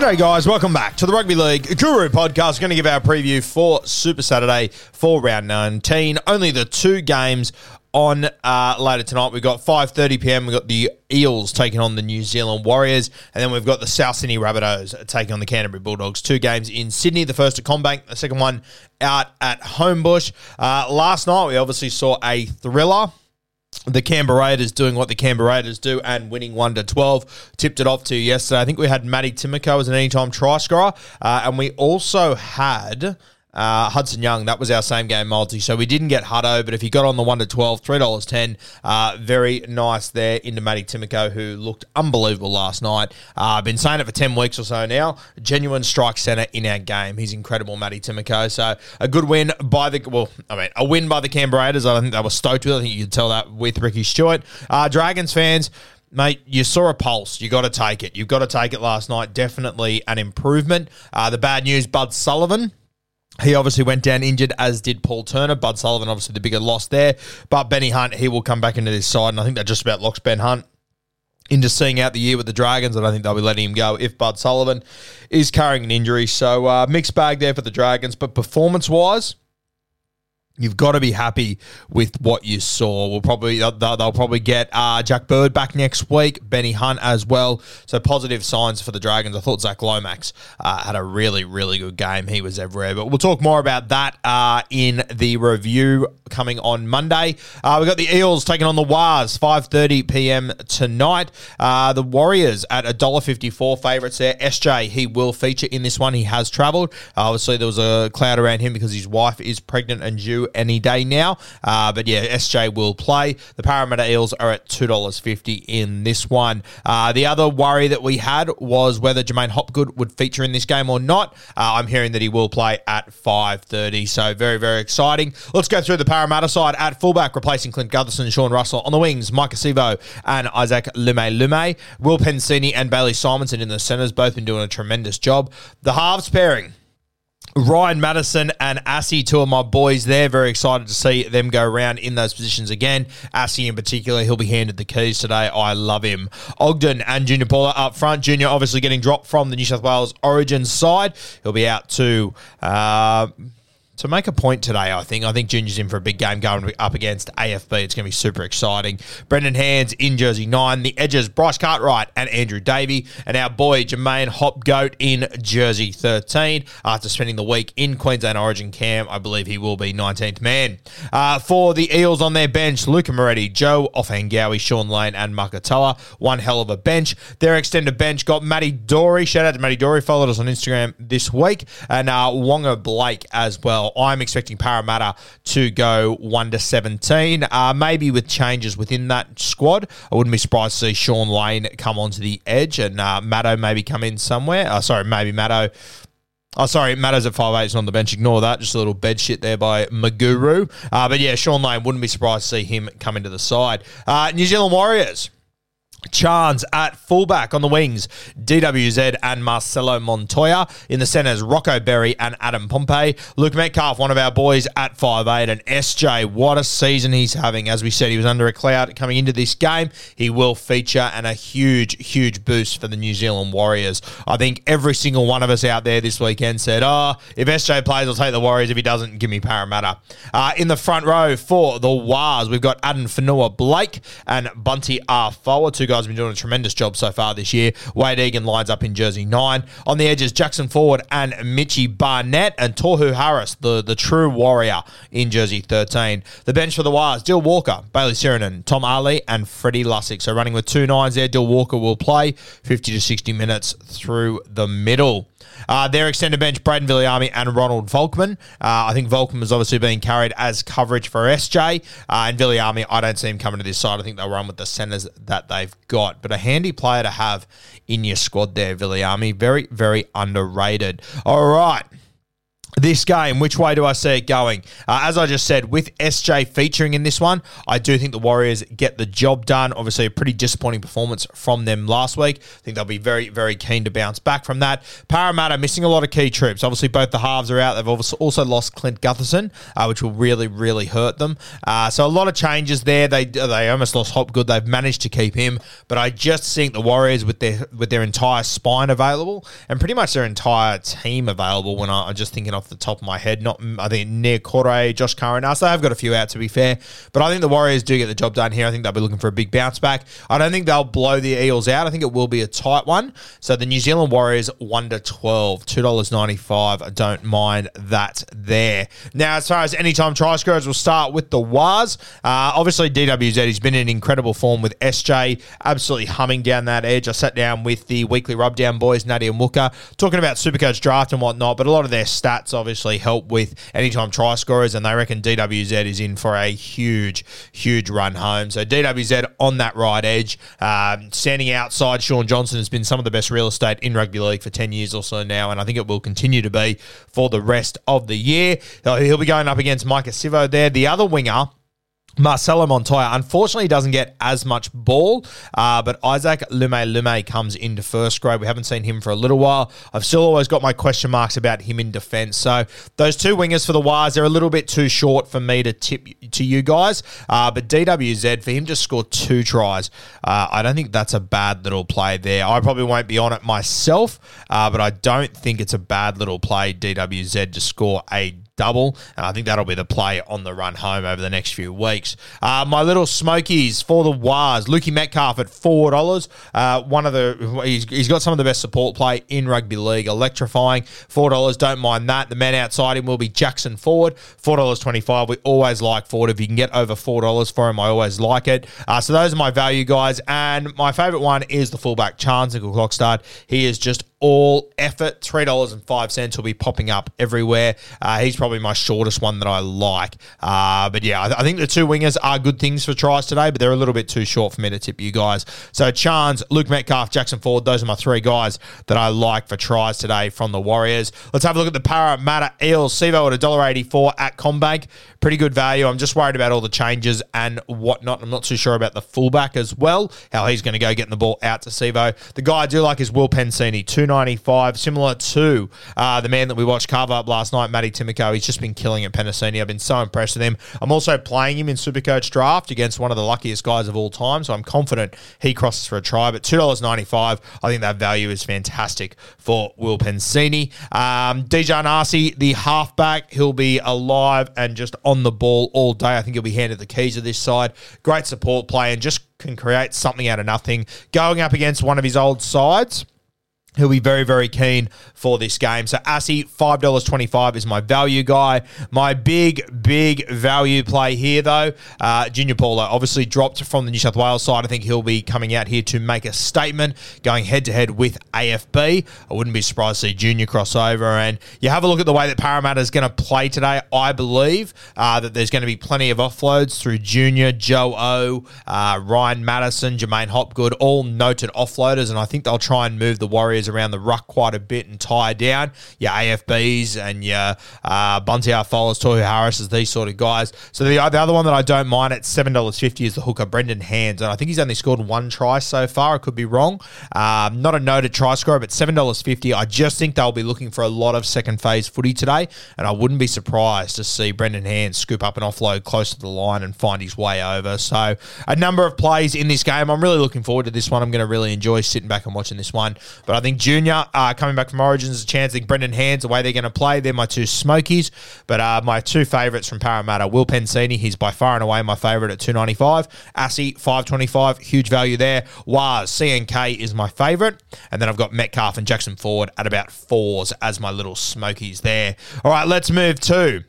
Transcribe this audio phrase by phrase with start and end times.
[0.00, 0.48] G'day, guys.
[0.48, 2.54] Welcome back to the Rugby League Guru podcast.
[2.54, 6.18] We're Going to give our preview for Super Saturday for round 19.
[6.26, 7.52] Only the two games
[7.92, 9.30] on uh, later tonight.
[9.30, 10.46] We've got 5.30 p.m.
[10.46, 13.10] We've got the Eels taking on the New Zealand Warriors.
[13.34, 16.22] And then we've got the South Sydney Rabbitohs taking on the Canterbury Bulldogs.
[16.22, 17.24] Two games in Sydney.
[17.24, 18.06] The first at CommBank.
[18.06, 18.62] The second one
[19.02, 20.32] out at Homebush.
[20.58, 23.12] Uh, last night, we obviously saw a thriller
[23.86, 27.52] the Canberra Raiders doing what the Canberra Raiders do and winning 1 to 12.
[27.56, 28.60] Tipped it off to yesterday.
[28.60, 30.92] I think we had Matty Timoko as an anytime try scorer.
[31.20, 33.16] Uh, and we also had.
[33.52, 35.58] Uh, Hudson Young, that was our same game multi.
[35.60, 38.56] So we didn't get Hutto, but if you got on the 1 to 12, $3.10,
[38.84, 43.12] uh, very nice there into Matty Timoko, who looked unbelievable last night.
[43.36, 45.16] Uh, I've been saying it for 10 weeks or so now.
[45.42, 47.16] Genuine strike centre in our game.
[47.16, 48.50] He's incredible, Matty Timoko.
[48.50, 51.86] So a good win by the, well, I mean, a win by the Canberra Raiders.
[51.86, 52.78] I think they were stoked with it.
[52.78, 54.42] I think you could tell that with Ricky Stuart.
[54.68, 55.70] Uh, Dragons fans,
[56.12, 57.40] Mate, you saw a pulse.
[57.40, 58.16] You got to take it.
[58.16, 59.32] You've got to take it last night.
[59.32, 60.88] Definitely an improvement.
[61.12, 62.72] Uh, the bad news, Bud Sullivan.
[63.42, 65.54] He obviously went down injured, as did Paul Turner.
[65.54, 67.16] Bud Sullivan, obviously the bigger loss there.
[67.48, 69.82] But Benny Hunt, he will come back into this side, and I think that just
[69.82, 70.66] about locks Ben Hunt
[71.50, 72.96] into seeing out the year with the Dragons.
[72.96, 74.82] I don't think they'll be letting him go if Bud Sullivan
[75.30, 76.26] is carrying an injury.
[76.26, 78.14] So uh, mixed bag there for the Dragons.
[78.14, 79.34] But performance wise,
[80.60, 83.08] You've got to be happy with what you saw.
[83.08, 83.72] We'll probably they'll,
[84.12, 87.62] probably get uh, Jack Bird back next week, Benny Hunt as well.
[87.86, 89.34] So positive signs for the Dragons.
[89.34, 92.26] I thought Zac Lomax uh, had a really really good game.
[92.26, 92.94] He was everywhere.
[92.94, 97.36] But we'll talk more about that uh, in the review coming on Monday.
[97.64, 100.52] Uh, we got the Eels taking on the Wars, five thirty p.m.
[100.68, 101.30] tonight.
[101.58, 104.34] Uh, the Warriors at a dollar fifty four favourites there.
[104.34, 106.12] SJ he will feature in this one.
[106.12, 106.92] He has travelled.
[107.16, 110.78] obviously there was a cloud around him because his wife is pregnant and due any
[110.78, 111.38] day now.
[111.62, 113.36] Uh, but yeah, SJ will play.
[113.56, 116.62] The Parramatta Eels are at $2.50 in this one.
[116.84, 120.64] Uh, the other worry that we had was whether Jermaine Hopgood would feature in this
[120.64, 121.34] game or not.
[121.56, 125.34] Uh, I'm hearing that he will play at 5.30, so very, very exciting.
[125.54, 128.80] Let's go through the Parramatta side at fullback, replacing Clint Gutherson Sean Russell.
[128.80, 131.76] On the wings, Maika Sivo and Isaac Lumelume.
[131.98, 135.52] Will Penisini and Bailey Simonsson in the centres, both been doing a tremendous job.
[135.82, 136.72] The halves pairing,
[137.56, 140.28] Ryan Matterson and Asi, two of my boys there.
[140.28, 143.06] Very excited to see them go around in those positions again.
[143.34, 145.48] Asi in particular, he'll be handed the keys today.
[145.48, 146.30] I love him.
[146.58, 148.22] Ogden and Junior Paulo up front.
[148.22, 151.14] Junior obviously getting dropped from the New South Wales Origin side.
[151.42, 152.34] He'll be out to.
[152.62, 153.28] Uh,
[154.00, 155.24] to make a point today, I think.
[155.26, 157.84] I think Junior's in for a big game going up against AFB.
[157.84, 158.98] It's going to be super exciting.
[159.28, 160.82] Brendan Hands in jersey nine.
[160.82, 163.06] The edges, Bryce Cartwright and Andrew Davey.
[163.26, 166.64] And our boy, Jermaine Hopgood in jersey 13.
[166.82, 170.78] After spending the week in Queensland Origin camp, I believe he will be 19th man.
[171.12, 176.00] Uh, for the Eels on their bench, Luca Moretti, Joe Ofahengaue, Shaun Lane, and Makatoa.
[176.18, 177.14] One hell of a bench.
[177.40, 179.26] Their extended bench got Matty Dory.
[179.26, 180.00] Shout out to Matty Dory.
[180.00, 181.64] Followed us on Instagram this week.
[181.90, 183.89] And uh, Wonga Blake as well.
[183.96, 185.14] I'm expecting Parramatta
[185.44, 187.46] to go 1 to 17.
[187.50, 189.88] Uh, maybe with changes within that squad.
[190.10, 193.20] I wouldn't be surprised to see Shaun Lane come onto the edge and uh,
[193.58, 194.66] maybe come in somewhere.
[194.68, 195.70] Uh, sorry, maybe Matto
[196.56, 198.12] Oh, sorry, Matters at 5'8 is on the bench.
[198.12, 198.58] Ignore that.
[198.58, 200.68] Just a little bed shit there by Maguru.
[200.90, 203.84] Uh, but yeah, Shaun Lane wouldn't be surprised to see him come into the side.
[204.04, 205.30] Uh, New Zealand Warriors.
[206.08, 208.08] Charnze at fullback on the wings,
[208.42, 210.66] DWZ and Marcelo Montoya.
[210.88, 213.16] In the centres, Rocco Berry and Adam Pompey.
[213.36, 215.48] Luke Metcalf, one of our boys at 5'8.
[215.48, 217.68] And SJ, what a season he's having.
[217.68, 219.90] As we said, he was under a cloud coming into this game.
[220.16, 224.02] He will feature and a huge, huge boost for the New Zealand Warriors.
[224.26, 227.84] I think every single one of us out there this weekend said, oh, if SJ
[227.84, 228.70] plays, I'll take the Warriors.
[228.70, 229.98] If he doesn't, give me Parramatta.
[230.32, 235.72] Uh, in the front row for the Wars, we've got Addin Fonua-Blake and Bunty Afoa,
[235.72, 237.72] two guys have been doing a tremendous job so far this year.
[237.94, 239.64] Wade Egan lines up in jersey nine.
[239.86, 244.82] On the edges, Jackson Ford and Mitchy Barnett and Tohu Harris, the, the true warrior,
[245.10, 246.22] in jersey 13.
[246.44, 250.22] The bench for the Wires, Dill Walker, Bayley Sironen, Tom Ale, and Freddie Lussick.
[250.22, 254.40] So running with two nines there, Dill Walker will play 50 to 60 minutes through
[254.46, 255.29] the middle.
[255.68, 258.32] Uh, their extended bench, Braden Villiamy and Ronald Volkman.
[258.60, 261.82] Uh, I think Volkman is obviously being carried as coverage for SJ.
[262.08, 264.00] Uh, and Villiamy, I don't see him coming to this side.
[264.00, 266.22] I think they'll run with the centres that they've got.
[266.22, 267.46] But a handy player to have
[267.86, 269.34] in your squad there, Villiamy.
[269.34, 271.02] Very, very underrated.
[271.24, 271.84] All right
[272.76, 274.62] this game, which way do I see it going?
[274.86, 278.18] Uh, as I just said, with SJ featuring in this one, I do think the
[278.18, 279.72] Warriors get the job done.
[279.72, 282.38] Obviously, a pretty disappointing performance from them last week.
[282.38, 284.82] I think they'll be very, very keen to bounce back from that.
[285.08, 286.64] Parramatta missing a lot of key troops.
[286.64, 287.74] Obviously, both the halves are out.
[287.74, 291.36] They've also lost Clint Gutherson, uh, which will really, really hurt them.
[291.66, 293.08] Uh, so a lot of changes there.
[293.08, 294.46] They they almost lost Hopgood.
[294.46, 298.02] They've managed to keep him, but I just think the Warriors with their with their
[298.02, 301.76] entire spine available and pretty much their entire team available.
[301.76, 303.42] When I, I'm just thinking off the top of my head.
[303.42, 305.60] Not I think near Corre, Josh Caranas.
[305.60, 306.78] They have got a few out to be fair,
[307.12, 308.66] but I think the Warriors do get the job done here.
[308.66, 310.04] I think they'll be looking for a big bounce back.
[310.28, 311.86] I don't think they'll blow the Eels out.
[311.86, 313.12] I think it will be a tight one.
[313.40, 316.82] So the New Zealand Warriors one to twelve, two dollars ninety five.
[316.82, 318.88] I don't mind that there.
[319.14, 321.98] Now as far as anytime try scorers, we'll start with the Wars.
[322.22, 327.08] Uh, obviously DWZ He's been in incredible form with SJ absolutely humming down that edge.
[327.08, 331.20] I sat down with the weekly rubdown boys, Nadia Muka, talking about Supercoach draft and
[331.20, 334.94] whatnot, but a lot of their stats obviously help with anytime try scorers, and they
[334.94, 338.50] reckon DWZ is in for a huge, huge run home.
[338.50, 343.04] So DWZ on that right edge, um, standing outside Shaun Johnson has been some of
[343.04, 345.64] the best real estate in rugby league for 10 years or so now, and I
[345.64, 346.74] think it will continue to be
[347.08, 348.58] for the rest of the year.
[348.84, 350.70] He'll be going up against Maika Sivo there.
[350.70, 351.46] The other winger,
[352.18, 355.24] Marcelo Montoya unfortunately doesn't get as much ball,
[355.54, 358.40] uh, but Isaac Lumelume comes into first grade.
[358.40, 359.70] We haven't seen him for a little while.
[359.92, 362.36] I've still always got my question marks about him in defence.
[362.36, 362.64] So
[362.96, 365.72] those two wingers for the Wires, they're a little bit too short for me to
[365.72, 367.02] tip to you guys.
[367.28, 369.90] Uh, but DWZ, for him to score two tries,
[370.24, 372.46] uh, I don't think that's a bad little play there.
[372.46, 374.18] I probably won't be on it myself,
[374.50, 378.94] uh, but I don't think it's a bad little play, DWZ, to score a double.
[379.16, 381.72] And I think that'll be the play on the run home over the next few
[381.72, 382.14] weeks.
[382.42, 384.66] Uh, my little smokies for the Wars.
[384.66, 386.28] Lukey Metcalf at $4.
[386.52, 389.76] Uh, one of the, he's, he's got some of the best support play in rugby
[389.76, 390.06] league.
[390.06, 390.82] Electrifying.
[390.82, 391.56] $4.
[391.56, 392.28] Don't mind that.
[392.28, 394.14] The man outside him will be Jackson Ford.
[394.16, 395.28] $4.25.
[395.28, 396.28] We always like Ford.
[396.28, 398.66] If you can get over $4 for him, I always like it.
[398.86, 400.20] Uh, so those are my value guys.
[400.28, 403.22] And my favorite one is the fullback, Charnze Nicoll-Klokstad.
[403.46, 405.20] He is just all effort.
[405.20, 407.74] $3.05 will be popping up everywhere.
[408.00, 410.16] Uh, he's probably my shortest one that I like.
[410.40, 413.50] Uh, but yeah, I, I, think the two wingers are good things for tries today,
[413.50, 415.46] but they're a little bit too short for me to tip you guys.
[415.72, 419.56] So Charnze, Luke Metcalf, Jackson Ford, those are my three guys that I like for
[419.56, 421.12] tries today from the Warriors.
[421.32, 422.94] Let's have a look at the Parramatta Eels.
[422.94, 424.86] Sivo at $1.84 at CommBank.
[425.20, 425.86] Pretty good value.
[425.86, 428.22] I'm just worried about all the changes and whatnot.
[428.22, 431.10] I'm not too sure about the fullback as well, how he's going to go getting
[431.10, 432.14] the ball out to Sivo.
[432.34, 436.56] The guy I do like is Will Penisini, 295, similar to uh, the man that
[436.56, 438.34] we watched carve up last night, Matty Timoko.
[438.34, 439.60] He's just been killing it, Penisini.
[439.60, 440.56] I've been so impressed with him.
[440.82, 444.10] I'm also playing him in Supercoach draft against one of the luckiest guys of all
[444.10, 446.32] time, so I'm confident he crosses for a try.
[446.32, 450.72] But $2.95, I think that value is fantastic for Will Penisini.
[450.90, 456.16] Um, DJ Nasi, the halfback, he'll be alive and just on the ball all day.
[456.16, 457.74] I think he'll be handed the keys of this side.
[458.02, 460.86] Great support play and just can create something out of nothing.
[461.12, 463.06] Going up against one of his old sides.
[463.76, 465.86] He'll be very, very keen for this game.
[465.86, 468.62] So, Asi, $5.25 is my value guy.
[468.90, 473.98] My big, big value play here, though, uh, Junior Paulo obviously dropped from the New
[473.98, 474.64] South Wales side.
[474.64, 477.90] I think he'll be coming out here to make a statement, going head to head
[477.90, 479.06] with AFB.
[479.30, 481.12] I wouldn't be surprised to see Junior crossover.
[481.20, 483.80] And you have a look at the way that Parramatta is going to play today.
[483.92, 488.44] I believe uh, that there's going to be plenty of offloads through Junior, Joe O,
[488.66, 492.10] uh, Ryan Matterson, Jermaine Hopgood, all noted offloaders.
[492.10, 494.60] And I think they'll try and move the Warriors areas around the ruck quite a
[494.60, 495.72] bit and tie down.
[495.98, 500.52] Your AFBs and your uh, Bunty Fowlers, Tohu Harris, these sort of guys.
[500.72, 503.80] So the, the other one that I don't mind at $7.50 is the hooker, Brendan
[503.80, 504.20] Hands.
[504.20, 506.14] And I think he's only scored one try so far.
[506.14, 506.80] I could be wrong.
[507.12, 509.54] Um, not a noted try scorer, but $7.50.
[509.54, 512.48] I just think they'll be looking for a lot of second phase footy today.
[512.78, 516.18] And I wouldn't be surprised to see Brendan Hands scoop up an offload close to
[516.18, 517.78] the line and find his way over.
[517.78, 519.90] So a number of plays in this game.
[519.90, 521.02] I'm really looking forward to this one.
[521.02, 522.96] I'm going to really enjoy sitting back and watching this one.
[523.26, 525.52] But I think Junior uh, coming back from Origins is a chance.
[525.52, 528.10] I think Brendan Hands, the way they're going to play, they're my two smokies.
[528.46, 531.94] But uh, my two favourites from Parramatta, Will Penisini, he's by far and away my
[531.94, 533.08] favourite at 295.
[533.34, 535.44] Asi, 525, huge value there.
[535.66, 537.62] Waz, CNK is my favourite.
[537.90, 541.80] And then I've got Metcalf and Jackson Ford at about fours as my little smokies
[541.80, 542.16] there.
[542.44, 543.64] All right, let's move to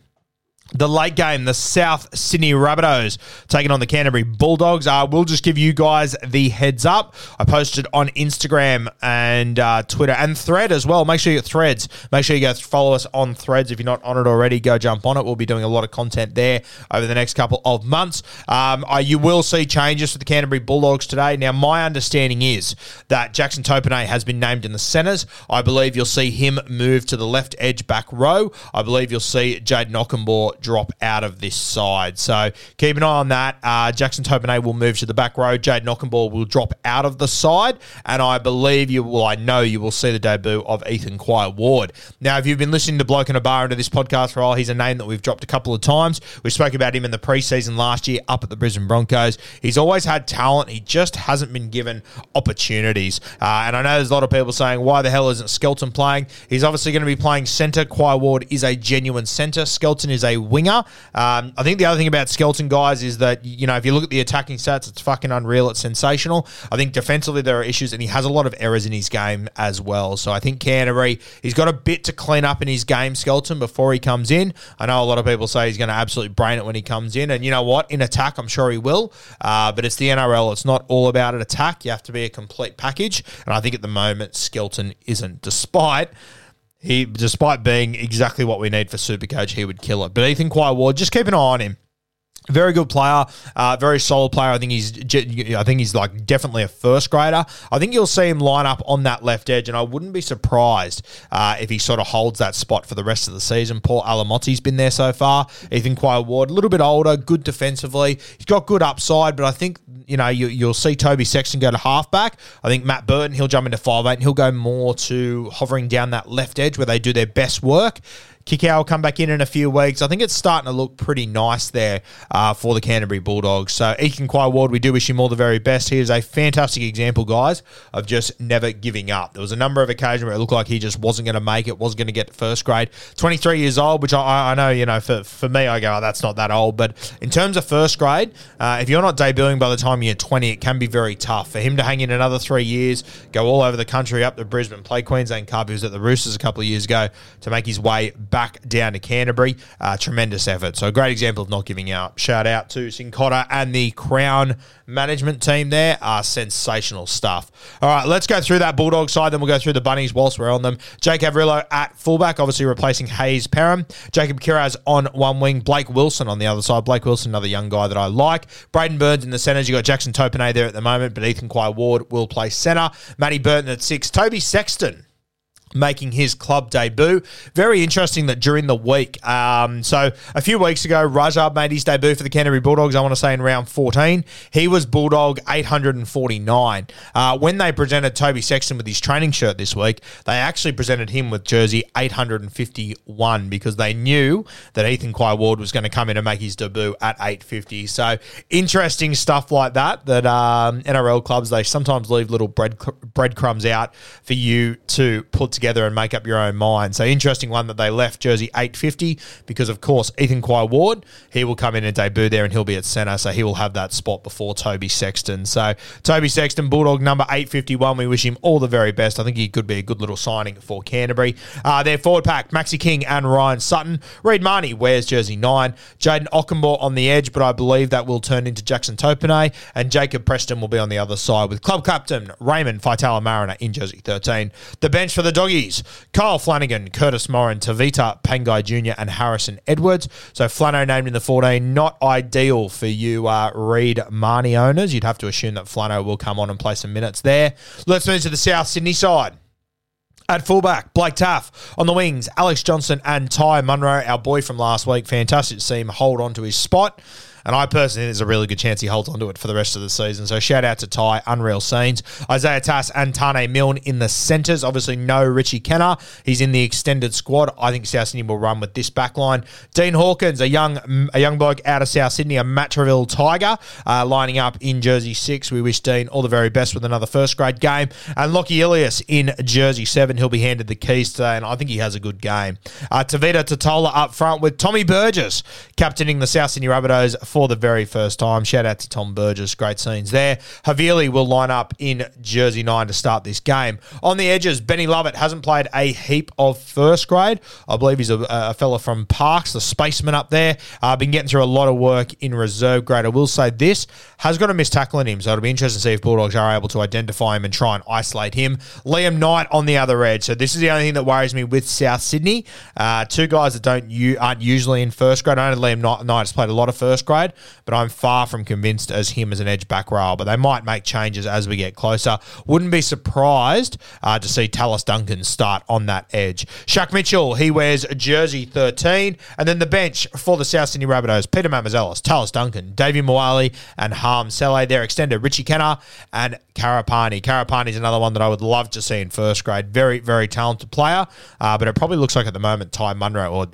[0.74, 4.88] the late game, the South Sydney Rabbitohs taking on the Canterbury Bulldogs.
[4.88, 7.14] Uh, we'll just give you guys the heads up.
[7.38, 11.04] I posted on Instagram and uh, Twitter and Thread as well.
[11.06, 11.90] Make sure you get Threads.
[12.12, 13.72] Make sure you go follow us on Threads.
[13.72, 15.26] If you're not on it already, go jump on it.
[15.26, 16.62] We'll be doing a lot of content there
[16.92, 18.24] over the next couple of months.
[18.48, 21.36] Um, uh, you will see changes for the Canterbury Bulldogs today.
[21.36, 22.76] Now, my understanding is
[23.10, 25.26] that Jackson Topine has been named in the centres.
[25.50, 28.52] I believe you'll see him move to the left edge back row.
[28.74, 32.18] I believe you'll see Jayden Okunbor drop out of this side.
[32.18, 33.58] So keep an eye on that.
[33.64, 35.58] Uh, Jackson Topine will move to the back row.
[35.58, 37.78] Jade Okunbor will drop out of the side.
[38.06, 41.48] And I believe you will, I know you will see the debut of Ethan Quai
[41.48, 41.94] Ward.
[42.20, 44.44] Now, if you've been listening to Bloke in a Bar into this podcast for a
[44.44, 46.22] while, he's a name that we've dropped a couple of times.
[46.44, 49.38] We spoke about him in the preseason last year up at the Brisbane Broncos.
[49.62, 50.70] He's always had talent.
[50.70, 52.04] He just hasn't been given
[52.36, 53.20] opportunities.
[53.42, 55.92] Uh, and I know there's a lot of people saying, why the hell isn't Skelton
[55.92, 56.28] playing?
[56.50, 57.86] He's obviously going to be playing centre.
[57.86, 59.66] Quai Ward is a genuine centre.
[59.66, 60.84] Skelton is a winger.
[61.16, 63.94] Um, I think the other thing about Skelton, guys, is that, you know, if you
[63.94, 65.70] look at the attacking stats, it's fucking unreal.
[65.70, 66.48] It's sensational.
[66.72, 69.10] I think defensively there are issues, and he has a lot of errors in his
[69.10, 70.18] game as well.
[70.18, 73.60] So I think Canterbury, he's got a bit to clean up in his game, Skelton,
[73.60, 74.54] before he comes in.
[74.78, 76.82] I know a lot of people say he's going to absolutely brain it when he
[76.82, 77.32] comes in.
[77.32, 77.90] And you know what?
[77.90, 79.14] In attack, I'm sure he will.
[79.40, 80.52] Uh, but it's the NRL.
[80.52, 81.86] It's not all about an attack.
[81.86, 83.24] You have to be a complete package.
[83.46, 86.10] And I think at the moment, Skelton isn't, despite
[86.82, 90.14] he, despite being exactly what we need for Supercoach, he would kill it.
[90.14, 91.78] But Ethan Quai Ward, just keep an eye on him.
[92.50, 94.50] Very good player, uh, very solid player.
[94.50, 94.98] I think he's,
[95.54, 97.46] I think he's like definitely a first grader.
[97.72, 100.22] I think you'll see him line up on that left edge, and I wouldn't be
[100.22, 103.80] surprised uh, if he sort of holds that spot for the rest of the season.
[103.80, 105.46] Paul Alamoti's been there so far.
[105.72, 108.16] Ethan Quai Ward, a little bit older, good defensively.
[108.38, 111.70] He's got good upside, but I think you know you, will see Toby Sexton go
[111.70, 112.40] to halfback.
[112.64, 115.88] I think Matt Burton he'll jump into five eight, and he'll go more to hovering
[115.88, 118.00] down that left edge where they do their best work.
[118.52, 120.02] Kikau will come back in in a few weeks.
[120.02, 123.72] I think it's starting to look pretty nice there uh, for the Canterbury Bulldogs.
[123.72, 125.88] So, Ethan Quai Ward, we do wish him all the very best.
[125.88, 129.32] He is a fantastic example, guys, of just never giving up.
[129.32, 131.40] There was a number of occasions where it looked like he just wasn't going to
[131.40, 132.90] make it, wasn't going to get first grade.
[133.16, 136.02] 23 years old, which I, I know, you know, for, for me, I go, oh,
[136.02, 136.76] that's not that old.
[136.76, 140.14] But in terms of first grade, uh, if you're not debuting by the time you're
[140.14, 141.52] 20, it can be very tough.
[141.52, 144.44] For him to hang in another three years, go all over the country, up to
[144.44, 147.08] Brisbane, play Queensland Cup, he was at the Roosters a couple of years ago,
[147.40, 149.58] to make his way back down to Canterbury.
[149.80, 150.78] Uh, tremendous effort.
[150.78, 152.18] So, great example of not giving up.
[152.18, 154.58] Shout out to Sincotta and the Crown
[154.92, 155.98] management team there.
[156.02, 157.52] Uh, sensational stuff.
[157.82, 160.38] All right, let's go through that Bulldog side, then we'll go through the Bunnies whilst
[160.38, 160.78] we're on them.
[161.00, 163.86] Jake Averillo at fullback, obviously replacing Hayze Perham.
[164.12, 165.60] Jacob Kiraz on one wing.
[165.62, 166.86] Blake Wilson on the other side.
[166.86, 168.48] Blake Wilson, another young guy that I like.
[168.72, 169.68] Braidon Burns in the centres.
[169.68, 172.90] You've got Jackson Topine there at the moment, but Ethan Quai Ward will play centre.
[173.18, 174.10] Matty Burton at six.
[174.10, 175.06] Toby Sexton
[175.74, 177.22] making his club debut.
[177.54, 181.84] Very interesting that during the week, um, so a few weeks ago, Rajab made his
[181.84, 184.24] debut for the Canterbury Bulldogs, I want to say in round 14.
[184.52, 186.88] He was Bulldog 849.
[187.16, 191.10] Uh, when they presented Toby Sexton with his training shirt this week, they actually presented
[191.10, 196.10] him with jersey 851 because they knew that Ethan Quai Ward was going to come
[196.10, 197.88] in and make his debut at 850.
[197.88, 198.18] So
[198.50, 202.78] interesting stuff like that, that um, NRL clubs, they sometimes leave little bread
[203.14, 206.96] breadcrumbs out for you to put together together and make up your own mind.
[206.96, 211.44] So interesting one that they left jersey 850 because of course Ethan Quai Ward he
[211.44, 213.74] will come in and debut there and he'll be at centre, so he will have
[213.74, 215.46] that spot before Toby Sexton.
[215.46, 217.98] So Toby Sexton, Bulldog number 851.
[217.98, 219.20] We wish him all the very best.
[219.20, 221.36] I think he could be a good little signing for Canterbury.
[221.64, 224.02] Uh, their forward pack: Maxi King and Ryan Sutton.
[224.24, 225.76] Reed Mahoney wears jersey nine.
[226.00, 229.92] Jayden Okunbor on the edge, but I believe that will turn into Jackson Topine and
[229.92, 233.74] Jacob Preston will be on the other side with club captain Raymond Faitala Mariner in
[233.74, 234.52] jersey 13.
[234.80, 235.84] The bench for the dog doggies.
[236.14, 240.08] Kyle Flanagan, Curtis Morin, Tevita Pangai Jr., and Harrison Edwards.
[240.34, 241.74] So Flano named in the 14.
[241.74, 244.94] Not ideal for you uh, Reed Mahoney owners.
[244.94, 247.54] You'd have to assume that Flano will come on and play some minutes there.
[247.88, 249.38] Let's move to the South Sydney side.
[250.30, 251.52] At fullback, Blake Taaffe.
[251.78, 255.06] On the wings, Alex Johnston and Ty Munro, our boy from last week.
[255.06, 257.02] Fantastic to see him hold on to his spot.
[257.46, 259.56] And I personally think there's a really good chance he holds onto it for the
[259.56, 260.28] rest of the season.
[260.28, 262.04] So shout out to Ty, unreal scenes.
[262.30, 264.64] Isaiah Tass and Taane Milne in the centres.
[264.64, 266.00] Obviously, no Richie Kennar.
[266.26, 267.54] He's in the extended squad.
[267.60, 269.44] I think South Sydney will run with this back line.
[269.74, 274.06] Dean Hawkins, a young a young bloke out of South Sydney, a Matraville Tiger, uh,
[274.06, 275.52] lining up in Jersey 6.
[275.52, 277.90] We wish Dean all the very best with another first grade game.
[278.16, 280.18] And Lockie Ilias in Jersey 7.
[280.18, 282.58] He'll be handed the keys today, and I think he has a good game.
[282.90, 285.44] Uh, Tevita Tatola up front with Tommy Burgess
[285.76, 288.44] captaining the South Sydney Rabbitohs for the very first time.
[288.44, 289.56] Shout out to Tom Burgess.
[289.56, 290.36] Great scenes there.
[290.66, 293.80] Havili will line up in Jersey 9 to start this game.
[294.04, 297.40] On the edges, Benny Lovett hasn't played a heap of first grade.
[297.70, 300.58] I believe he's a, a fella from Parkes, the spaceman up there.
[300.82, 303.06] Uh, been getting through a lot of work in reserve grade.
[303.06, 305.78] I will say this has got a missed tackle in him, so it'll be interesting
[305.78, 308.58] to see if Bulldogs are able to identify him and try and isolate him.
[308.86, 310.24] Liam Knight on the other edge.
[310.24, 312.46] So this is the only thing that worries me with South Sydney.
[312.76, 315.38] Uh, two guys that don't you aren't usually in first grade.
[315.38, 317.21] I know Liam Knight has played a lot of first grade,
[317.66, 320.16] but I'm far from convinced as him as an edge back row.
[320.18, 322.18] But they might make changes as we get closer.
[322.46, 326.46] Wouldn't be surprised uh, to see Tallis Duncan start on that edge.
[326.66, 329.18] Shaq Mitchell, he wears jersey 13.
[329.38, 333.50] And then the bench for the South Sydney Rabbitohs, Peter Mamouzelos, Tallis Duncan, Davvy Moale,
[333.78, 334.66] and Hame Sele.
[334.66, 335.82] They're extended Richie Kennar
[336.14, 337.22] and Karapani.
[337.22, 339.70] Karapani is another one that I would love to see in first grade.
[339.70, 341.08] Very, very talented player.
[341.40, 343.48] Uh, but it probably looks like at the moment Ty Munro, or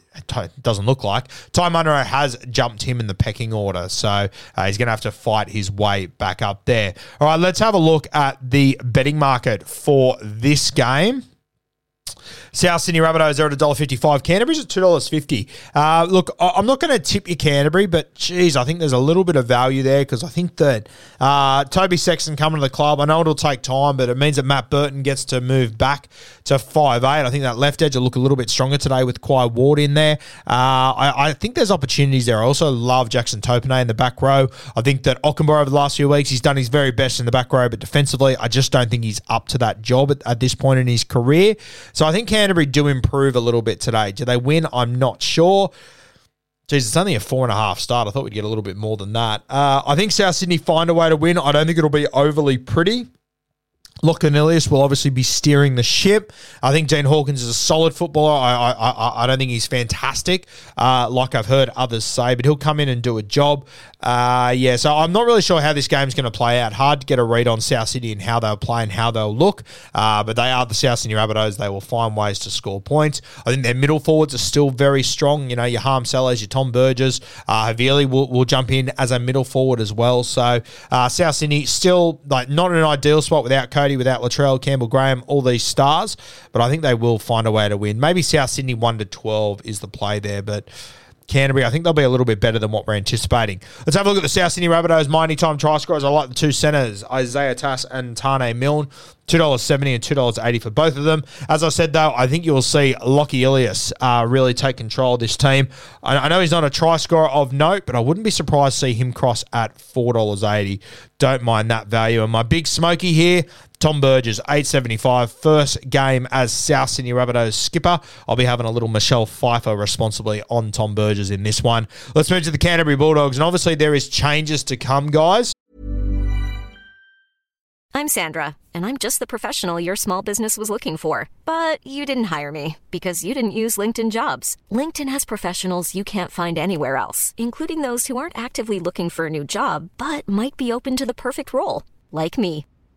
[0.61, 3.89] doesn't look like, Ty Munro has jumped him in the pecking order.
[3.89, 6.93] So uh, he's going to have to fight his way back up there.
[7.19, 11.23] All right, let's have a look at the betting market for this game.
[12.51, 14.23] South Sydney Rabbitohs are at $1.55.
[14.23, 15.47] Canterbury's at $2.50.
[15.75, 18.97] Uh, look, I'm not going to tip you Canterbury, but geez, I think there's a
[18.97, 22.69] little bit of value there because I think that uh, Toby Sexton coming to the
[22.69, 25.77] club, I know it'll take time, but it means that Matt Burton gets to move
[25.77, 26.09] back
[26.45, 27.25] to five eight.
[27.25, 29.79] I think that left edge will look a little bit stronger today with Quai Ward
[29.79, 30.17] in there.
[30.47, 32.39] Uh, I, I, think there's opportunities there.
[32.39, 34.47] I also love Jackson Topine in the back row.
[34.75, 37.25] I think that Okunbor over the last few weeks, he's done his very best in
[37.25, 40.25] the back row, but defensively, I just don't think he's up to that job at,
[40.25, 41.55] at this point in his career.
[41.97, 44.11] So I think Canterbury do improve a little bit today.
[44.11, 44.67] Do they win?
[44.71, 45.71] I'm not sure.
[46.67, 48.07] Jeez, it's only a four and a half start.
[48.07, 49.41] I thought we'd get a little bit more than that.
[49.49, 51.39] Uh, I think South Sydney find a way to win.
[51.39, 53.07] I don't think it'll be overly pretty.
[54.01, 56.31] Lachlan Ilias will obviously be steering the ship.
[56.61, 58.31] I think Dean Hawkins is a solid footballer.
[58.31, 62.57] I I, I don't think he's fantastic, uh, like I've heard others say, but he'll
[62.57, 63.67] come in and do a job.
[64.01, 66.73] Uh, yeah, so I'm not really sure how this game's going to play out.
[66.73, 69.35] Hard to get a read on South Sydney and how they'll play and how they'll
[69.35, 69.63] look,
[69.95, 71.57] uh, but they are the South Sydney Rabbitohs.
[71.57, 73.21] They will find ways to score points.
[73.45, 75.49] I think their middle forwards are still very strong.
[75.49, 79.11] You know, your Hame Seles, your Tom Burgess, uh, Havili will, will jump in as
[79.11, 80.23] a middle forward as well.
[80.23, 84.87] So uh, South Sydney still like not an ideal spot without Cody without Latrell, Campbell
[84.87, 86.17] Graham, all these stars,
[86.51, 88.01] but I think they will find a way to win.
[88.01, 90.67] Maybe South Sydney 1 to 12 is the play there, but
[91.27, 93.61] Canterbury, I think they'll be a little bit better than what we're anticipating.
[93.85, 95.07] Let's have a look at the South Sydney Rabbitohs.
[95.07, 96.03] My time try scorers.
[96.03, 98.89] I like the two centres, Isaiah Tass and Taane Milne.
[99.27, 101.21] $2.70 and $2.80 for both of them.
[101.49, 105.15] As I said, though, I think you will see Lockie Ilias uh, really take control
[105.15, 105.67] of this team.
[106.01, 108.75] I, I, know he's not a try scorer of note, but I wouldn't be surprised
[108.75, 110.79] to see him cross at $4.80.
[111.19, 112.23] Don't mind that value.
[112.23, 113.43] And my big smoky here,
[113.79, 115.31] Tom Burgess, 875.
[115.31, 117.99] First game as South Sydney Rabbitohs skipper.
[118.27, 121.87] I'll be having a little Michelle Pfeiffer responsibly on Tom Burgess in this one.
[122.15, 123.37] Let's move to the Canterbury Bulldogs.
[123.37, 125.53] And obviously, there is changes to come, guys.
[127.93, 131.31] I'm Sandra, and I'm just the professional your small business was looking for.
[131.45, 134.55] But you didn't hire me because you didn't use LinkedIn jobs.
[134.71, 139.25] LinkedIn has professionals you can't find anywhere else, including those who aren't actively looking for
[139.25, 142.65] a new job but might be open to the perfect role, like me.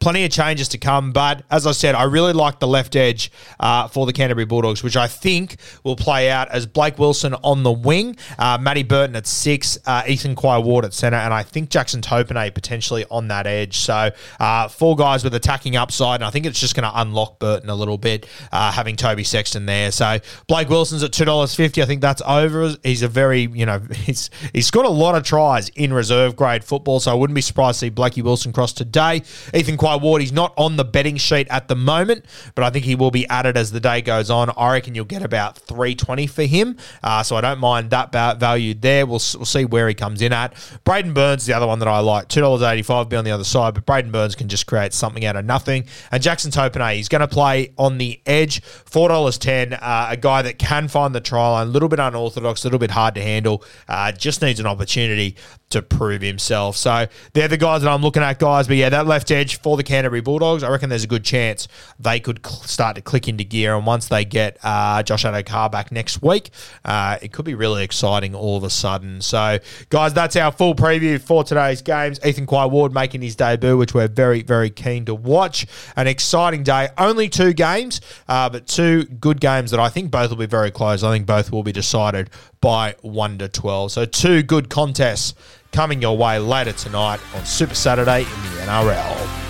[0.00, 1.12] Plenty of changes to come.
[1.12, 4.82] But as I said, I really like the left edge uh, for the Canterbury Bulldogs,
[4.82, 9.14] which I think will play out as Blake Wilson on the wing, uh, Matty Burton
[9.14, 13.28] at six, uh, Ethan Quai Ward at centre, and I think Jackson Topine potentially on
[13.28, 13.78] that edge.
[13.78, 14.10] So
[14.40, 17.68] uh, four guys with attacking upside, and I think it's just going to unlock Burton
[17.68, 19.92] a little bit, uh, having Toby Sexton there.
[19.92, 21.82] So Blake Wilson's at two dollars fifty.
[21.82, 22.74] I think that's over.
[22.82, 26.64] He's a very you know he's he's scored a lot of tries in reserve grade
[26.64, 29.22] football, so I wouldn't be surprised to see Blakey Wilson cross today.
[29.52, 32.24] Ethan Quai Kai Ward, he's not on the betting sheet at the moment,
[32.54, 34.48] but I think he will be added as the day goes on.
[34.56, 36.76] I reckon you'll get about 320 for him.
[37.02, 39.04] Uh, so I don't mind that value there.
[39.04, 40.54] We'll, we'll see where he comes in at.
[40.84, 42.28] Braidon Burns, the other one that I like.
[42.28, 45.44] $2.85 be on the other side, but Braidon Burns can just create something out of
[45.44, 45.86] nothing.
[46.12, 48.62] And Jackson Topine, he's going to play on the edge.
[48.62, 52.68] $4.10, uh, a guy that can find the try line, a little bit unorthodox, a
[52.68, 55.36] little bit hard to handle, uh, just needs an opportunity
[55.70, 56.76] to prove himself.
[56.76, 58.66] So they're the guys that I'm looking at, guys.
[58.66, 61.68] But yeah, that left edge for the Canterbury Bulldogs, I reckon there's a good chance
[61.98, 63.74] they could cl- start to click into gear.
[63.76, 66.50] And once they get uh, Josh Addo-Carr back next week,
[66.84, 69.20] uh, it could be really exciting all of a sudden.
[69.20, 69.58] So,
[69.90, 72.18] guys, that's our full preview for today's games.
[72.24, 75.66] Ethan Quai Ward making his debut, which we're very, very keen to watch.
[75.94, 76.88] An exciting day.
[76.98, 80.72] Only two games, uh, but two good games that I think both will be very
[80.72, 81.04] close.
[81.04, 82.30] I think both will be decided
[82.60, 83.92] by 1 to 12.
[83.92, 85.34] So, two good contests
[85.72, 89.49] coming your way later tonight on Super Saturday in the NRL.